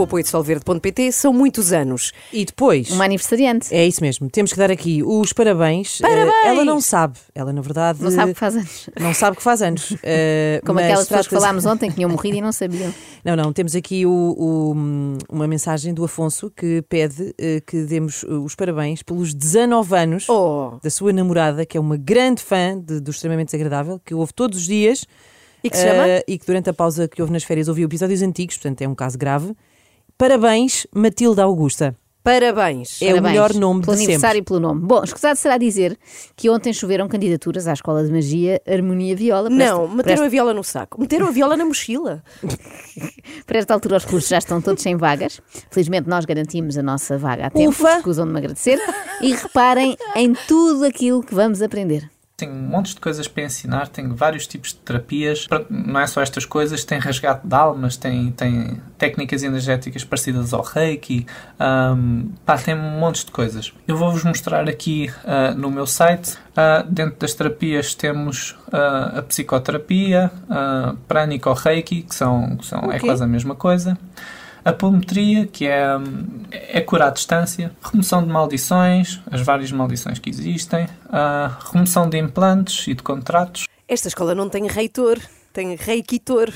[0.00, 2.12] com o apoio de solverde.pt, são muitos anos.
[2.32, 2.90] E depois.
[2.90, 3.74] Uma aniversariante.
[3.74, 5.98] É isso mesmo, temos que dar aqui os parabéns.
[5.98, 6.32] Parabéns!
[6.44, 8.02] Eh, ela não sabe, ela na verdade.
[8.02, 8.90] Não sabe o que faz anos.
[8.98, 9.96] Não sabe que faz anos.
[10.02, 12.92] Eh, Como mas aquelas pessoas que falámos ontem que tinham morrido e não sabiam.
[13.22, 18.24] Não, não, temos aqui o- o- uma mensagem do Afonso que pede eh, que demos
[18.24, 20.78] eh, os parabéns pelos 19 anos Oh!
[20.82, 24.58] da sua namorada, que é uma grande fã de- do Extremamente Desagradável, que ouve todos
[24.60, 25.04] os dias.
[25.62, 26.08] E que se chama?
[26.08, 28.88] eh, e que durante a pausa que houve nas férias ouviu episódios antigos, portanto é
[28.88, 29.54] um caso grave.
[30.20, 31.96] Parabéns, Matilda Augusta.
[32.22, 33.00] Parabéns.
[33.00, 34.40] É o Parabéns melhor nome pelo de aniversário sempre.
[34.40, 34.82] e pelo nome.
[34.86, 35.98] Bom, escusado será dizer
[36.36, 39.48] que ontem choveram candidaturas à Escola de Magia Harmonia Viola.
[39.48, 41.00] Não, esta- meteram esta- a viola no saco.
[41.00, 42.22] Meteram a viola na mochila.
[43.46, 45.40] Por esta altura, os cursos já estão todos sem vagas.
[45.70, 47.70] Felizmente, nós garantimos a nossa vaga a tempo.
[47.70, 47.96] Ufa!
[47.96, 48.78] Escusam de me agradecer.
[49.22, 52.10] E reparem em tudo aquilo que vamos aprender.
[52.40, 55.46] Tenho montes de coisas para ensinar, tenho vários tipos de terapias.
[55.68, 60.62] Não é só estas coisas, tem resgate de almas, tem, tem técnicas energéticas parecidas ao
[60.62, 61.26] reiki,
[61.58, 63.74] ahm, pá, tem montes de coisas.
[63.86, 66.38] Eu vou-vos mostrar aqui ah, no meu site.
[66.56, 72.96] Ah, dentro das terapias temos ah, a psicoterapia, a prânico-reiki, que, são, que são, é
[72.96, 73.00] Ok.
[73.00, 73.98] quase a mesma coisa.
[74.64, 75.84] A pometria, que é,
[76.50, 80.86] é curar à distância, remoção de maldições, as várias maldições que existem,
[81.72, 85.18] remoção de implantes e de contratos, Esta escola não tem reitor,
[85.52, 86.48] tem reikitor.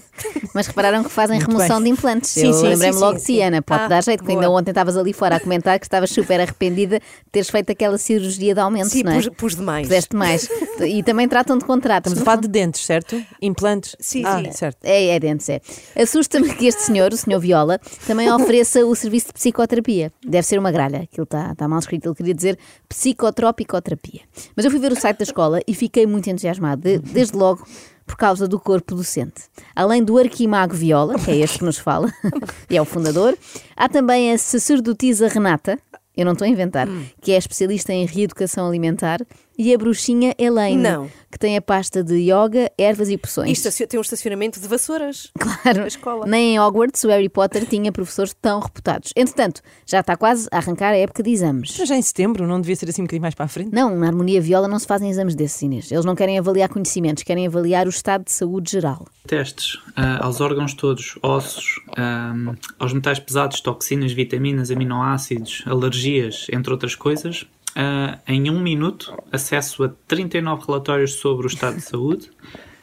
[0.54, 1.92] Mas repararam que fazem Muito remoção bem.
[1.92, 2.30] de implantes.
[2.30, 3.42] Sim, Eu sim, lembrei-me logo sim, de ti.
[3.42, 3.60] Ana.
[3.62, 6.40] Pode Ah, dar jeito, que ainda ontem estavas ali fora a comentar que estavas super
[6.40, 9.16] arrependida de teres feito aquela cirurgia de aumento, Sim, não é?
[9.16, 9.86] pus, pus demais.
[9.86, 10.48] Puseste mais.
[10.80, 12.12] e também tratam de contratos.
[12.12, 12.46] Estamos a no falar fundo.
[12.46, 13.22] de dentes, certo?
[13.42, 13.96] Implantes?
[14.00, 14.52] Sim, ah, sim.
[14.52, 14.78] certo.
[14.84, 15.60] É, é dentes, é.
[16.00, 20.10] Assusta-me que este senhor, o senhor Viola, também ofereça o serviço de psicoterapia.
[20.24, 22.58] Deve ser uma gralha, aquilo está tá mal escrito, ele queria dizer
[22.88, 24.20] psicotropicoterapia.
[24.54, 27.66] Mas eu fui ver o site da escola e fiquei muito entusiasmado, de- desde logo
[28.06, 29.42] por causa do corpo docente.
[29.74, 32.12] Além do arquimago Viola, que é este que nos fala,
[32.70, 33.36] e é o fundador,
[33.76, 35.78] há também a sacerdotisa Renata,
[36.16, 36.88] eu não estou a inventar,
[37.20, 39.20] que é especialista em reeducação alimentar,
[39.58, 41.10] e a bruxinha Elaine, Não.
[41.30, 43.50] que tem a pasta de yoga, ervas e poções.
[43.58, 45.30] Isto assim, tem um estacionamento de vassouras.
[45.38, 46.26] Claro, A escola.
[46.26, 49.12] nem em Hogwarts o Harry Potter tinha professores tão reputados.
[49.16, 51.74] Entretanto, já está quase a arrancar a época de exames.
[51.78, 53.70] Mas já em setembro, não devia ser assim um bocadinho mais para a frente?
[53.74, 55.90] Não, na harmonia viola não se fazem exames desses, Inês.
[55.90, 59.06] Eles não querem avaliar conhecimentos, querem avaliar o estado de saúde geral.
[59.26, 66.72] testes ah, aos órgãos todos, ossos, ahm, aos metais pesados, toxinas, vitaminas, aminoácidos, alergias, entre
[66.72, 67.44] outras coisas.
[67.76, 72.30] Ah, em um minuto, acesso a 39 relatórios sobre o estado de saúde.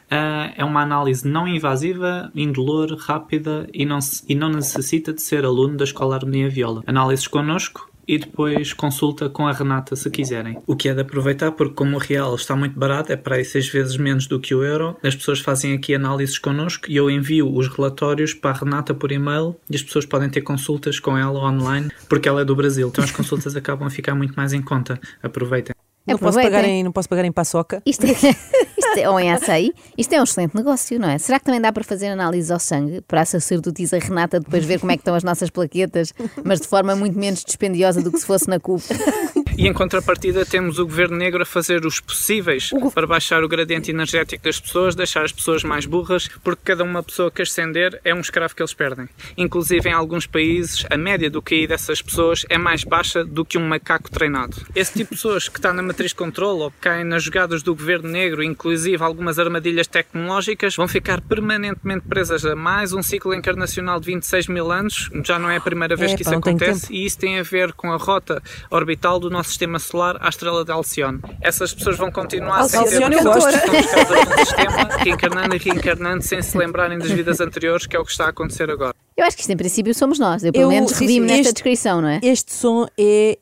[0.08, 5.44] Ah, é uma análise não invasiva, indolor, rápida e não, e não necessita de ser
[5.44, 6.84] aluno da Escola Harmonia Viola.
[6.86, 10.58] Análises connosco e depois consulta com a Renata se quiserem.
[10.66, 13.44] O que é de aproveitar porque como o real está muito barato, é para aí
[13.44, 17.10] seis vezes menos do que o euro, as pessoas fazem aqui análises connosco e eu
[17.10, 21.16] envio os relatórios para a Renata por e-mail e as pessoas podem ter consultas com
[21.16, 24.52] ela online porque ela é do Brasil, então as consultas acabam a ficar muito mais
[24.52, 25.00] em conta.
[25.22, 25.83] Aproveitem.
[26.06, 27.82] Não posso, pagar em, não posso pagar em paçoca?
[27.86, 28.10] Isto é,
[28.76, 31.16] isto é, ou em açaí, isto é um excelente negócio, não é?
[31.18, 34.80] Será que também dá para fazer análise ao sangue para a sacerdotisa Renata depois ver
[34.80, 36.12] como é que estão as nossas plaquetas,
[36.44, 38.82] mas de forma muito menos dispendiosa do que se fosse na CUP?
[39.56, 43.90] E em contrapartida temos o Governo Negro a fazer os possíveis para baixar o gradiente
[43.90, 48.12] energético das pessoas, deixar as pessoas mais burras, porque cada uma pessoa que ascender é
[48.12, 49.08] um escravo que eles perdem.
[49.36, 53.56] Inclusive em alguns países a média do QI dessas pessoas é mais baixa do que
[53.56, 54.56] um macaco treinado.
[54.74, 57.62] Esse tipo de pessoas que está na matriz de controle ou que caem nas jogadas
[57.62, 63.32] do Governo Negro, inclusive algumas armadilhas tecnológicas, vão ficar permanentemente presas a mais um ciclo
[63.32, 65.10] encarnacional de 26 mil anos.
[65.24, 67.42] Já não é a primeira vez Epá, que isso tenho acontece e isso tem a
[67.42, 71.20] ver com a rota orbital do nosso sistema solar à estrela de Alcione.
[71.40, 73.50] Essas pessoas vão continuar sem ter Alcione eu gosto.
[74.38, 78.26] sistema, reencarnando e reencarnando sem se lembrarem das vidas anteriores, que é o que está
[78.26, 78.94] a acontecer agora.
[79.16, 80.42] Eu acho que isto em princípio somos nós.
[80.44, 82.20] Eu pelo Eu- menos sim, nesta descrição, não é?
[82.22, 83.38] Este som é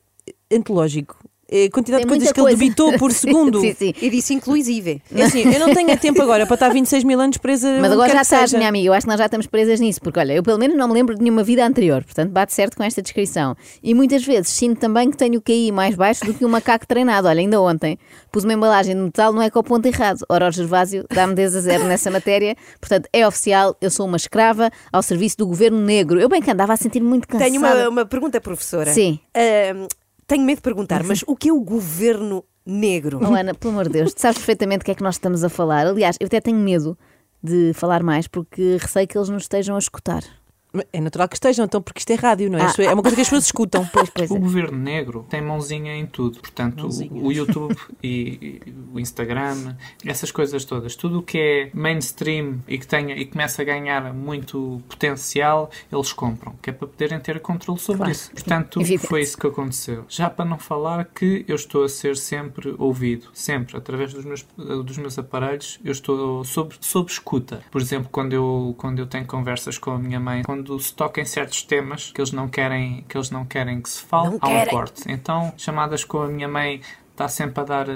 [0.51, 1.17] antológico.
[1.55, 2.57] É a quantidade Tem de coisas muita que ele coisa.
[2.57, 3.61] debitou por segundo.
[3.61, 3.93] sim, sim.
[4.01, 5.01] E disse inclusive.
[5.13, 7.77] É assim, eu não tenho tempo agora para estar 26 mil anos presa.
[7.79, 8.57] Mas agora já estás, seja.
[8.57, 8.87] minha amiga.
[8.87, 10.93] Eu acho que nós já estamos presas nisso, porque olha, eu pelo menos não me
[10.95, 13.55] lembro de nenhuma vida anterior, portanto bate certo com esta descrição.
[13.83, 16.87] E muitas vezes sinto também que tenho o QI mais baixo do que um macaco
[16.87, 17.27] treinado.
[17.27, 17.99] Olha, ainda ontem
[18.31, 20.25] pus uma embalagem de metal, não é com o ponto errado.
[20.27, 24.17] Ora, o Gervásio dá-me 10 a 0 nessa matéria, portanto é oficial, eu sou uma
[24.17, 26.19] escrava ao serviço do governo negro.
[26.19, 27.49] Eu bem que andava a sentir muito cansada.
[27.51, 28.91] Tenho uma, uma pergunta, professora.
[28.91, 29.19] Sim.
[29.35, 29.87] Ahm,
[30.33, 33.19] tenho medo de perguntar, mas o que é o governo negro?
[33.21, 35.43] Oh, Ana, pelo amor de Deus, tu sabes perfeitamente do que é que nós estamos
[35.43, 35.85] a falar.
[35.85, 36.97] Aliás, eu até tenho medo
[37.41, 40.23] de falar mais porque receio que eles nos estejam a escutar.
[40.91, 42.65] É natural que estejam, então, porque isto é rádio, não é?
[42.65, 43.85] Isto é uma coisa que as pessoas escutam.
[43.93, 44.39] Pois, pois O é.
[44.39, 46.39] governo negro tem mãozinha em tudo.
[46.39, 47.11] Portanto, Mãozinha.
[47.23, 48.09] o YouTube e,
[48.65, 49.75] e o Instagram,
[50.05, 54.13] essas coisas todas, tudo o que é mainstream e que tenha e começa a ganhar
[54.13, 58.11] muito potencial, eles compram, que é para poderem ter controle sobre Claro.
[58.11, 58.31] isso.
[58.31, 59.07] Portanto, Evidente.
[59.07, 60.05] foi isso que aconteceu.
[60.09, 64.43] Já para não falar que eu estou a ser sempre ouvido, sempre, através dos meus,
[64.57, 67.61] dos meus aparelhos, eu estou sob, sob escuta.
[67.69, 71.21] Por exemplo, quando eu, quando eu tenho conversas com a minha mãe, quando se toca
[71.21, 74.39] em certos temas que eles não querem que, eles não, querem que se fale, Não
[74.41, 74.73] há um querem.
[74.73, 75.03] corte.
[75.07, 76.81] Então, chamadas com a minha mãe
[77.11, 77.93] está sempre a dar eh,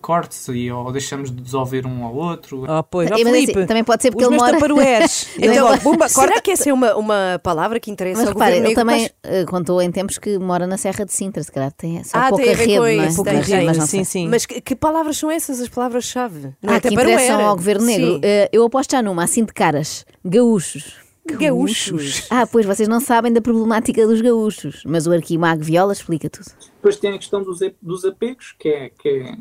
[0.00, 2.62] cortes e ou deixamos de desouvir um ao outro.
[2.68, 5.26] Oh, pois, ó Mas assim, também pode ser porque os ele meus mora- taparoeiros.
[5.36, 6.40] E Então, logo, corta.
[6.40, 9.34] que essa é uma, uma palavra que interessa Mas ao repare, governo ele também Pois-
[9.34, 12.28] eh, contou em tempos que mora na Serra de Sintra, se calhar tem só Ah,
[12.28, 12.94] pouca tem rede, não é?
[13.08, 13.66] isso, Pouca tem, rede, tem.
[13.66, 14.04] mas não sim, sei.
[14.04, 14.28] sim.
[14.28, 16.52] Mas que, que palavras são essas, as palavras-chave?
[16.62, 18.20] Não Ah, é que interessam ao Governo Negro.
[18.22, 20.06] Eh, eu aposto já numa, assim de caras.
[20.24, 21.02] Gaúchos.
[21.24, 22.26] Gaúchos.
[22.30, 26.46] Ah, pois vocês não sabem da problemática dos gaúchos, mas o Arquimago Viola explica tudo.
[26.76, 29.36] Depois tem a questão dos, dos apegos, que é, que é,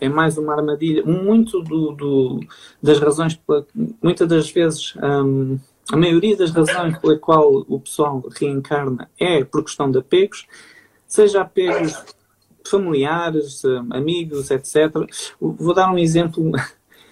[0.00, 1.04] é mais uma armadilha.
[1.04, 2.40] Muito do, do-
[2.82, 3.66] das razões, pela,
[4.02, 5.58] muitas das vezes, hum,
[5.92, 10.46] a maioria das razões pela qual o pessoal reencarna é por questão de apegos,
[11.06, 11.94] seja apegos
[12.66, 14.92] familiares, hum, amigos, etc.
[15.40, 16.50] Vou dar um exemplo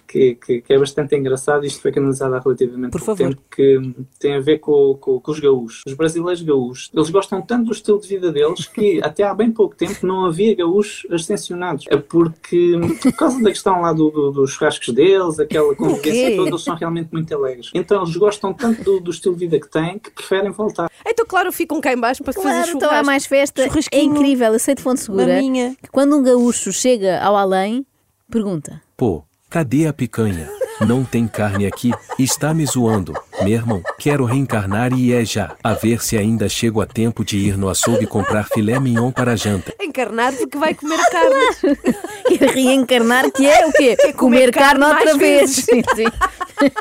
[0.07, 1.65] que, que- que é bastante engraçado.
[1.65, 3.35] Isto foi canalizado há relativamente Por pouco favor.
[3.35, 5.81] tempo, que tem a ver com, com- com os gaúchos.
[5.85, 9.51] Os brasileiros gaúchos, eles gostam tanto do estilo de vida deles que até há bem
[9.51, 11.85] pouco tempo não havia gaúchos ascensionados.
[11.89, 16.49] É porque, por causa da questão lá do- do- dos churrascos deles, aquela convivência toda,
[16.49, 17.71] eles são realmente muito alegres.
[17.73, 20.89] Então eles gostam tanto do, do estilo de vida que têm que preferem voltar.
[21.07, 22.77] Então, claro, ficam cá em baixo para fazer Claro, churrasco.
[22.85, 23.67] então há mais festa.
[23.91, 25.75] É incrível, eu sei de fonte segura Maminha.
[25.91, 27.85] quando um gaúcho chega ao além,
[28.29, 28.81] pergunta.
[28.97, 30.49] Pô, cadê a picanha?
[30.81, 31.91] Não tem carne aqui?
[32.19, 33.13] Está me zoando.
[33.41, 35.55] Meu irmão, quero reencarnar e é já.
[35.63, 39.31] A ver se ainda chego a tempo de ir no açougue comprar filé mignon para
[39.31, 39.73] a janta.
[39.79, 41.95] Encarnar porque vai comer carne.
[42.27, 43.95] E reencarnar, que é o quê?
[43.95, 45.51] comer comer carne carne outra vez.
[45.51, 46.05] Sim, sim.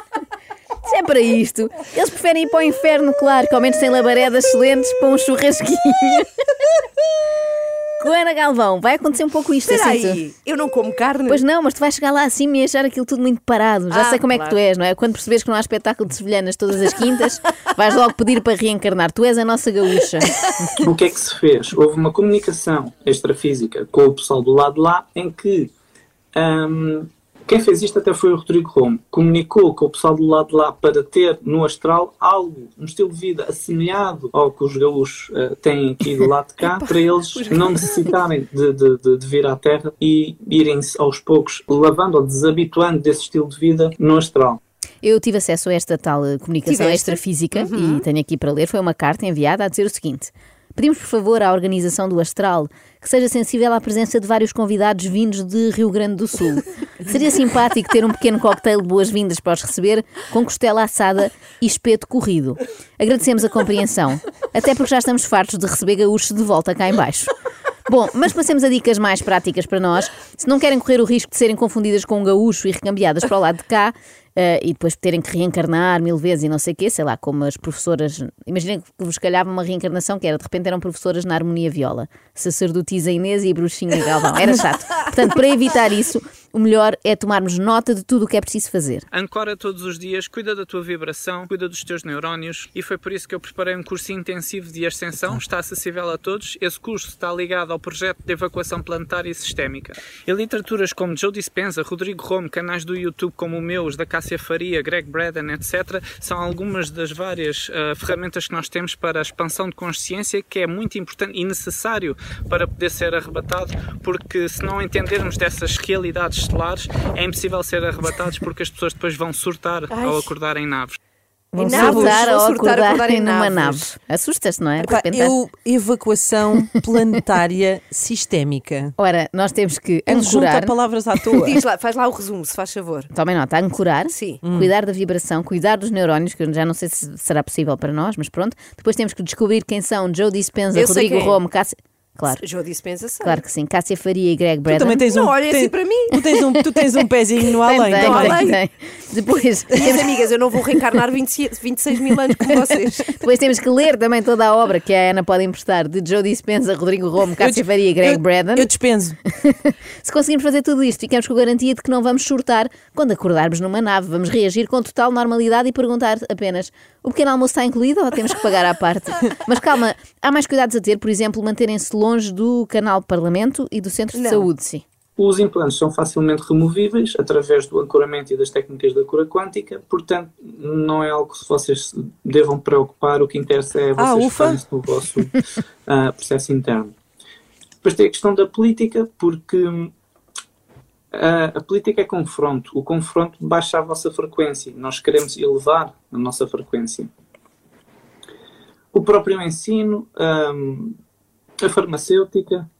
[0.86, 3.88] Se é para isto, eles preferem ir para o inferno, claro, que ao menos têm
[3.88, 5.78] labaredas excelentes para um churrasquinho.
[8.04, 10.12] Com Ana Galvão, vai acontecer um pouco isto, Espera eu sinto.
[10.12, 11.26] aí, eu não como carne.
[11.26, 13.88] Pois não, mas tu vais chegar lá assim e achar aquilo tudo muito parado.
[13.90, 14.54] Já Ah, sei como é que claro.
[14.56, 14.94] tu és, não é?
[14.94, 17.40] Quando percebes que não há espetáculo de sevilhanas todas as quintas,
[17.76, 19.10] vais logo pedir para reencarnar.
[19.10, 20.18] Tu és a nossa gaúcha.
[20.86, 21.72] O que é que se fez?
[21.72, 25.70] Houve uma comunicação extrafísica com o pessoal do lado de lá em que
[26.36, 27.06] hum,
[27.46, 28.98] quem fez isto até foi o Rodrigo Romo.
[29.10, 33.10] Comunicou com o pessoal do lado de lá para ter no astral algo, um estilo
[33.10, 37.00] de vida assemelhado ao que os gaúchos eh, têm aqui do lado de cá, para
[37.00, 42.16] eles não necessitarem de, de- de- de vir à Terra e irem-se aos poucos lavando
[42.18, 44.60] ou desabituando desse estilo de vida no astral.
[45.02, 46.94] Eu tive acesso a esta tal eh, comunicação Tiveste?
[47.10, 48.66] extrafísica e tenho aqui para ler.
[48.66, 50.30] Foi uma carta enviada a dizer o seguinte:
[50.74, 52.66] Pedimos, por favor, à organização do Astral
[53.04, 56.62] que seja sensível à presença de vários convidados vindos de Rio Grande do Sul.
[57.06, 60.02] Seria simpático ter um pequeno cocktail de boas-vindas para os receber,
[60.32, 61.30] com costela assada
[61.60, 62.56] e espeto corrido.
[62.98, 64.18] Agradecemos a compreensão,
[64.54, 67.26] até porque já estamos fartos de receber gaúchos de volta cá em baixo.
[67.90, 70.10] Bom, mas passemos a dicas mais práticas para nós.
[70.38, 73.36] Se não querem correr o risco de serem confundidas com um gaúcho e recambiadas para
[73.36, 73.92] o lado de cá,
[74.34, 77.16] eh, e depois terem que reencarnar mil vezes e não sei o quê, sei lá,
[77.16, 78.24] como as professoras.
[78.46, 82.08] Imaginem que vos calhava uma reencarnação que era, de repente eram professoras na harmonia viola,
[82.34, 84.34] sacerdotisa Inês e bruxinha Galvão.
[84.34, 84.86] Era chato.
[85.04, 86.22] Portanto, para evitar isso,
[86.54, 89.02] o melhor é tomarmos nota de tudo o que é preciso fazer.
[89.12, 93.10] Ancora todos os dias, cuida da tua vibração, cuida dos teus neurónios e foi por
[93.10, 96.56] isso que eu preparei um curso intensivo de ascensão, está acessível a todos.
[96.60, 99.94] Esse curso está ligado ao projeto de evacuação planetária e sistémica.
[100.24, 104.06] E literaturas como Joe Dispenza, Rodrigo Rome, canais do YouTube como o meu, os da
[104.06, 109.18] Cássia Faria, Greg Braden, etc., são algumas das várias ah, ferramentas que nós temos para
[109.18, 112.16] a expansão de consciência que é muito importante e necessário
[112.48, 113.72] para poder ser arrebatado,
[114.04, 119.14] porque se não entendermos dessas realidades estelares, é impossível ser arrebatados porque as pessoas depois
[119.16, 120.96] vão surtar ao acordar em naves.
[121.52, 123.54] Vão surtar ou surtar, acordar, acordar em numa nave.
[123.54, 123.98] naves.
[124.08, 124.80] Assustas-te, não é?
[124.80, 128.92] Epá, eu, evacuação planetária sistémica.
[128.98, 130.66] Ora, nós temos que Não se junta ancorar.
[130.66, 131.46] palavras à toa.
[131.46, 133.04] Diz lá, faz lá o resumo, se faz favor.
[133.14, 134.40] Tomem nota, ancorar, Sim.
[134.58, 137.92] cuidar da vibração, cuidar dos neurónios, que eu já não sei se será possível para
[137.92, 138.56] nós, mas pronto.
[138.76, 141.20] Depois temos que descobrir quem são Joe Dispenza, Eu Rodrigo é.
[142.16, 143.24] Claro, Joe dispensa sei.
[143.24, 143.66] claro que sim.
[143.66, 144.78] Cássia Faria e Greg Tu Braden.
[144.78, 145.28] também tens Não um.
[145.28, 146.06] olha assim tens- para mim.
[146.12, 147.92] Tu tens um, tu tens um pezinho no Tem, além.
[147.92, 148.30] tem, também.
[148.30, 148.38] além.
[148.46, 148.70] tem, tem.
[149.14, 153.00] Depois, Minhas amigas, eu não vou reencarnar 20 26 mil anos como vocês.
[153.18, 156.22] depois temos que ler também toda a obra que a Ana pode emprestar de Joe
[156.22, 158.54] Dispenza, Rodrigo Rome, Cássia Faria e Greg eu, Braden.
[158.58, 159.16] Eu dispenso.
[160.02, 163.10] Se conseguirmos fazer tudo isto, ficamos com a garantia de que não vamos surtar quando
[163.12, 164.06] acordarmos numa nave.
[164.08, 166.70] Vamos reagir com total normalidade e perguntar apenas
[167.04, 169.10] O pequeno almoço está incluído ou temos que pagar à parte?
[169.46, 173.78] Mas calma, há mais cuidados a ter, por exemplo, manterem-se longe do canal Parlamento e
[173.78, 174.30] do Centro de Não.
[174.30, 174.82] Saúde, sim.
[175.16, 180.30] Os implantes são facilmente removíveis através do ancoramento e das técnicas da cura quântica, portanto,
[180.42, 181.94] não é algo que vocês
[182.24, 183.22] devam preocupar.
[183.22, 184.30] O que interessa é Ah, vocês ufa.
[184.30, 185.20] focarem-se no vosso
[185.86, 186.92] ah, processo interno.
[187.76, 189.92] Depois tem a questão da política, porque hum,
[191.14, 192.70] a, a política é confronto.
[192.74, 194.72] O confronto baixa a vossa frequência.
[194.76, 197.08] Nós queremos elevar a nossa frequência.
[198.92, 200.08] O próprio ensino,
[200.54, 200.94] hum,
[201.62, 202.70] a farmacêutica,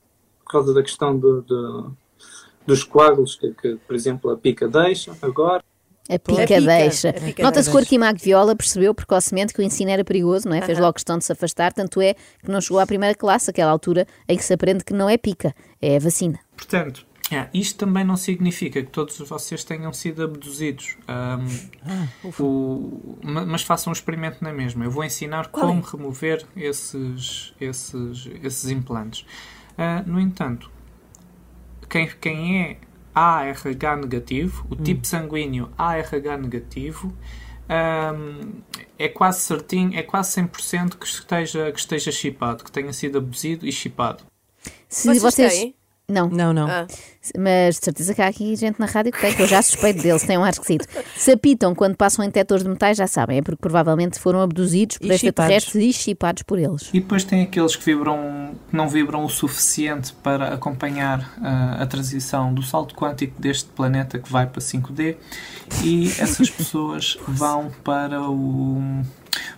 [0.44, 1.96] por causa da questão do- do-
[2.66, 5.62] dos coágulos que, que, por exemplo, a pica deixa agora.
[6.08, 7.08] A pica, pica, deixa.
[7.10, 7.86] a pica Nota-se que o deixa.
[7.86, 10.60] Arquimago Viola percebeu precocemente que o ensino era perigoso, não é?
[10.60, 13.70] Fez logo questão de se afastar, tanto é que não chegou à primeira classe, aquela
[13.70, 16.38] altura em que se aprende que não é pica, é a vacina.
[16.56, 20.96] Portanto, é, isto também não significa que todos vocês tenham sido abduzidos.
[21.08, 21.46] Ahm,
[22.40, 24.84] o- ma- mas façam um experimento na mesma.
[24.84, 25.68] Eu vou ensinar Qual é?
[25.68, 29.26] como remover esses, esses, esses implantes.
[29.76, 30.70] Ah, no entanto,
[31.88, 32.76] quem, quem é
[33.14, 37.14] ARH negativo, o tipo sanguíneo ARH negativo,
[37.68, 38.60] ahm,
[38.98, 43.66] é quase certinho, é quase 100% que esteja, que esteja chipado, que tenha sido abduzido
[43.66, 44.24] e chipado.
[44.88, 45.74] Se Vocês vocês.
[46.06, 46.68] Não, Não, não.
[46.68, 46.86] Ah.
[47.38, 50.02] mas de certeza que há aqui gente na rádio que tem, que eu já suspeito
[50.02, 50.86] deles, têm um ar esquisito.
[51.16, 54.98] Se apitam quando passam em detectores de metais, já sabem, é porque provavelmente foram abduzidos
[54.98, 56.90] por E extraterrestres e chipados por eles.
[56.92, 61.86] E depois tem aqueles que vibram, que não vibram o suficiente para acompanhar ah, a
[61.86, 65.16] transição do salto quântico deste planeta que vai para 5D
[65.82, 69.02] e essas pessoas vão para o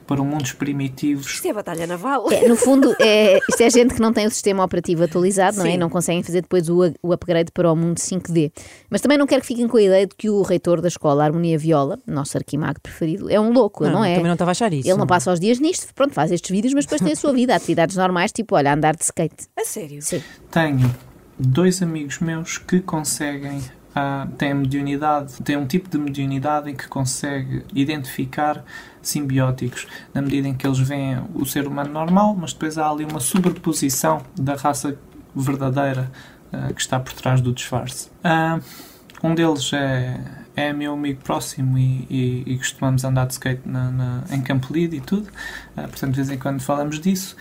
[0.07, 1.27] para o mundo dos primitivos.
[1.27, 2.31] Isto é batalha naval.
[2.31, 5.67] É, no fundo, é, isto é gente que não tem o sistema operativo atualizado, não
[5.67, 5.71] é?
[5.71, 5.75] Sim.
[5.75, 8.53] E não conseguem fazer depois o, o upgrade para o mundo 5D.
[8.91, 11.25] Mas também não quero que fiquem com a ideia de que o reitor da escola
[11.25, 14.15] Harmonia Viola, nosso arquimago preferido, é um louco, não, é?
[14.15, 14.89] Também não estava a achar isso.
[14.89, 17.33] Ele não passa os dias nisto, pronto, faz estes vídeos, mas depois tem a sua
[17.33, 19.47] vida, atividades normais, tipo, olha, andar de skate.
[19.59, 20.01] A sério?
[20.03, 20.23] Sim.
[20.51, 20.95] Tenho
[21.39, 23.61] dois amigos meus que conseguem
[23.99, 28.63] ah, têm mediunidade, têm um tipo de mediunidade em que consegue identificar
[29.01, 33.05] simbióticos, na medida em que eles veem o ser humano normal, mas depois há ali
[33.05, 34.97] uma sobreposição da raça
[35.35, 36.11] verdadeira
[36.53, 38.11] ah, que está por trás do disfarce.
[38.23, 38.61] Ah,
[39.25, 40.21] um deles é,
[40.55, 44.73] é meu amigo próximo e, e- e costumamos andar de skate na, na- em Campo
[44.73, 45.29] Lido e tudo,
[45.77, 47.35] Ah, portanto de vez em quando falamos disso.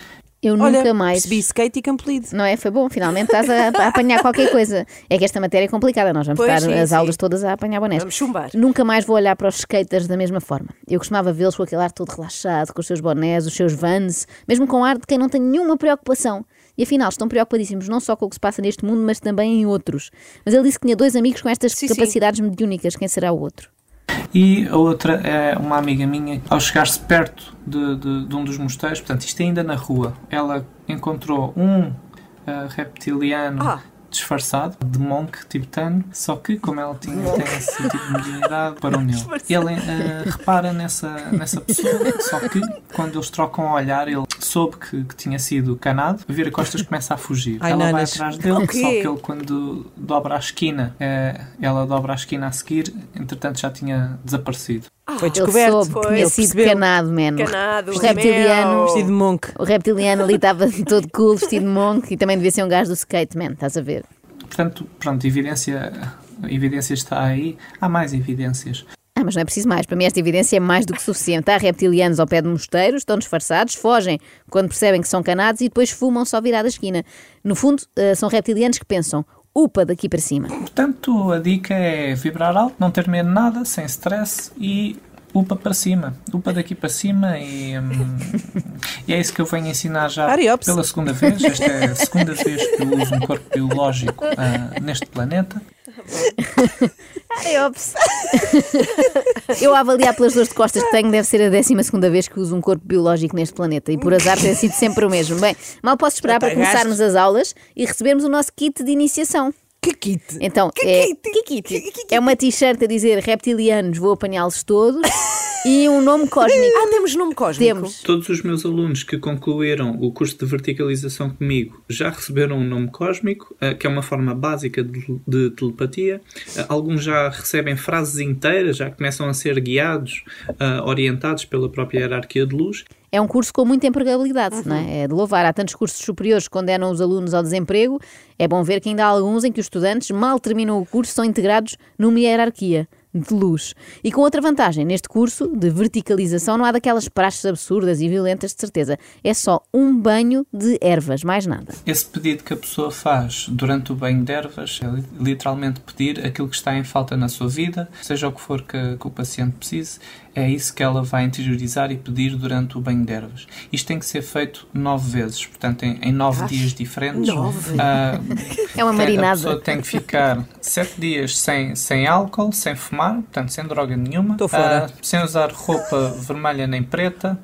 [0.44, 1.22] Eu Olha, nunca mais.
[1.22, 2.27] percebi skate e campo lido.
[2.34, 2.56] Não é?
[2.56, 4.86] Foi bom, finalmente estás a, a apanhar qualquer coisa.
[5.10, 6.96] É que esta matéria é complicada, nós vamos Pois, estar sim, as sim.
[6.96, 8.04] aulas todas a apanhar bonés.
[8.04, 8.50] Vamos chumbar.
[8.54, 10.70] Nunca mais vou olhar para os skaters da mesma forma.
[10.88, 14.27] Eu costumava vê-los com aquele ar todo relaxado, com os seus bonés, os seus vans,
[14.48, 16.46] mesmo com ar de quem não tem nenhuma preocupação.
[16.77, 19.62] E afinal, estão preocupadíssimos não só com o que se passa neste mundo, mas também
[19.62, 20.12] em outros.
[20.46, 21.96] Mas ele disse que tinha dois amigos com estas Sim, sim.
[21.96, 22.96] capacidades mediúnicas.
[22.96, 23.70] Quem será o outro?
[24.34, 28.58] E a outra é uma amiga minha, ao chegar-se perto de, de- de um dos
[28.58, 31.92] mosteiros, portanto, isto ainda na rua, ela encontrou um
[32.46, 33.80] ah, reptiliano Ah.
[34.15, 39.01] Disfarçado de monk tibetano, só que, como ela tinha, tem esse tipo de mediunidade, parou
[39.01, 39.22] nele.
[39.50, 42.62] Ele ah, repara nessa, nessa pessoa, só que
[42.93, 47.13] quando eles trocam o olhar, ele soube que, que tinha sido canado, vira costas começa
[47.13, 47.57] a fugir.
[47.62, 48.81] Ai, ela vai atrás dele, O quê?
[48.81, 53.60] só que ele quando dobra a esquina, eh, ela dobra a esquina a seguir, entretanto
[53.60, 54.88] já tinha desaparecido.
[55.08, 55.72] Foi Ele descoberto.
[55.72, 56.08] soube que Pois.
[56.08, 57.36] tinha Ele sido canado, man.
[57.36, 58.74] Canado, Os reptilianos.
[58.76, 58.84] mel.
[58.86, 59.48] Vestido de monk.
[59.60, 62.90] O reptiliano ali estava todo cool, vestido de monk, e também devia ser um gajo
[62.90, 63.52] do skate, man.
[63.52, 64.04] Estás a ver?
[64.40, 65.92] Portanto, pronto, evidência,
[66.42, 67.58] a evidência está aí.
[67.80, 68.86] Há mais evidências.
[69.18, 69.86] Ah, mas não é preciso mais.
[69.86, 71.50] Para mim, esta evidência é mais do que suficiente.
[71.50, 74.20] Há reptilianos ao pé de mosteiros, estão disfarçados, fogem
[74.50, 77.04] quando percebem que são canados e depois fumam só virada a esquina.
[77.44, 80.50] No fundo, eh, são reptilianos que pensam, upa, daqui para cima.
[80.50, 84.98] Portanto, a dica é vibrar alto, não ter medo de nada, sem stress e
[85.34, 86.16] upa para cima.
[86.34, 88.18] Upa daqui para cima e, hum,
[89.08, 90.66] e é isso que eu venho ensinar já Ariops.
[90.66, 91.44] pela segunda vez.
[91.44, 95.62] Esta é a segunda vez que eu uso um corpo biológico ah, neste planeta.
[97.38, 97.94] Ai, ops.
[99.62, 102.28] Eu a avaliar pelas dores de costas que tenho, deve ser a décima segunda vez
[102.28, 105.40] que uso um corpo biológico neste planeta e por azar tem sido sempre o mesmo.
[105.40, 109.54] Bem, mal posso esperar para começarmos as aulas e recebermos o nosso kit de iniciação.
[109.86, 110.24] Que kit.
[110.42, 111.10] Então, é,
[112.10, 115.08] é uma t-shirt a dizer reptilianos, vou apanhá-los todos
[115.63, 116.75] e um nome cósmico.
[116.75, 117.75] Ah, temos nome cósmico.
[117.75, 118.01] Temos.
[118.01, 122.89] Todos os meus alunos que concluíram o curso de verticalização comigo já receberam um nome
[122.89, 126.20] cósmico, eh, que é uma forma básica de, de telepatia.
[126.58, 130.24] Eh, Alguns já recebem frases inteiras, já começam a ser guiados,
[130.60, 132.86] eh, orientados pela própria hierarquia de luz.
[133.15, 135.01] É um curso com muita empregabilidade, não é?
[135.03, 135.45] É de louvar.
[135.45, 138.00] Há tantos cursos superiores que condenam os alunos ao desemprego.
[138.38, 141.13] É bom ver que ainda há alguns em que os estudantes, mal terminam o curso,
[141.13, 142.88] são integrados numa hierarquia.
[143.17, 143.74] de luz.
[144.03, 148.53] E com outra vantagem, neste curso de verticalização não há daquelas praxes absurdas e violentas,
[148.53, 148.98] de certeza.
[149.24, 151.74] É só um banho de ervas, mais nada.
[151.86, 156.25] Esse pedido que a pessoa faz durante o banho de ervas é li- literalmente pedir
[156.25, 159.10] aquilo que está em falta na sua vida, seja o que for que, que o
[159.10, 159.98] paciente precise,
[160.36, 163.48] é isso que ela vai interiorizar e pedir durante o banho de ervas.
[163.72, 167.27] Isto tem que ser feito nove vezes, portanto, em, em nove dias diferentes.
[167.34, 167.75] nove?
[167.80, 168.20] Ah,
[168.75, 169.27] É uma marinada.
[169.32, 173.96] A pessoa tem que ficar sete dias sem, sem álcool, sem fumar, portanto, sem droga
[173.96, 174.36] nenhuma.
[174.62, 177.39] Ah, sem usar roupa vermelha nem preta,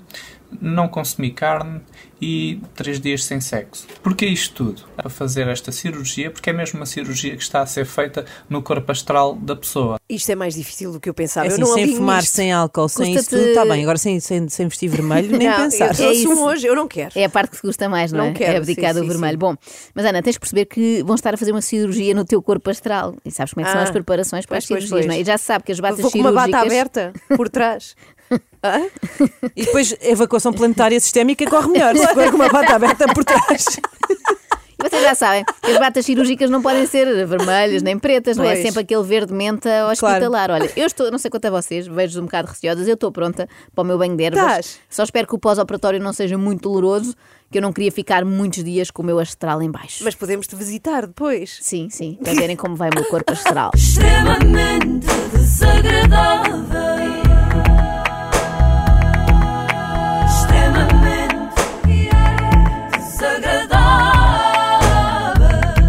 [0.60, 1.82] não consumir carne
[2.22, 3.88] e três dias sem sexo.
[4.04, 4.84] Porquê isto tudo?
[4.96, 8.62] Para fazer esta cirurgia, porque é mesmo uma cirurgia que está a ser feita no
[8.62, 9.98] corpo astral da pessoa.
[10.08, 11.48] Isto é mais difícil do que eu pensava.
[11.48, 12.36] É assim, eu não sem fumar, nisto.
[12.36, 13.82] sem álcool, sem isso tudo, está bem.
[13.82, 16.00] Agora sem, sem, sem vestir vermelho, nem não, pensar.
[16.00, 16.44] Eu É assumo isso.
[16.46, 17.12] hoje, eu não quero.
[17.16, 18.34] É a parte que se custa mais, não, Não é?
[18.34, 19.34] quero, é abdicar sim, do vermelho.
[19.34, 19.38] sim.
[19.40, 19.56] Bom,
[19.96, 22.70] mas Ana, tens de perceber que vão estar a fazer uma cirurgia no teu corpo
[22.70, 23.16] astral.
[23.26, 25.06] E sabes como é que são Ah, as preparações para pois, as cirurgias, pois.
[25.08, 25.22] não é?
[25.22, 26.52] E já se sabe que as batas Vou com uma cirúrgicas...
[26.52, 27.96] bata aberta por trás.
[29.56, 31.96] E depois a evacuação planetária sistémica corre melhor.
[31.96, 33.66] Se for com uma bata aberta por trás.
[34.84, 38.44] E vocês já sabem que as batas cirúrgicas não podem ser vermelhas nem pretas, não
[38.44, 38.48] é?
[38.48, 38.64] É Pois.
[38.66, 40.50] sempre aquele verde menta hospitalar.
[40.50, 43.48] Olha, eu estou, não sei quanto a vocês, vejo um bocado receosas, eu estou pronta
[43.76, 44.42] para o meu banho de ervas.
[44.42, 44.80] Estás?
[44.90, 47.16] Só espero que o pós-operatório não seja muito doloroso,
[47.52, 50.04] que eu não queria ficar muitos dias com o meu astral em baixo.
[50.04, 51.60] Mas podemos te visitar depois.
[51.62, 53.70] Sim, sim, para verem como vai o meu corpo astral.
[53.76, 57.01] extremamente desagradável.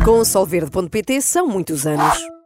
[0.04, 2.41] Com o solverde.pt são muitos anos.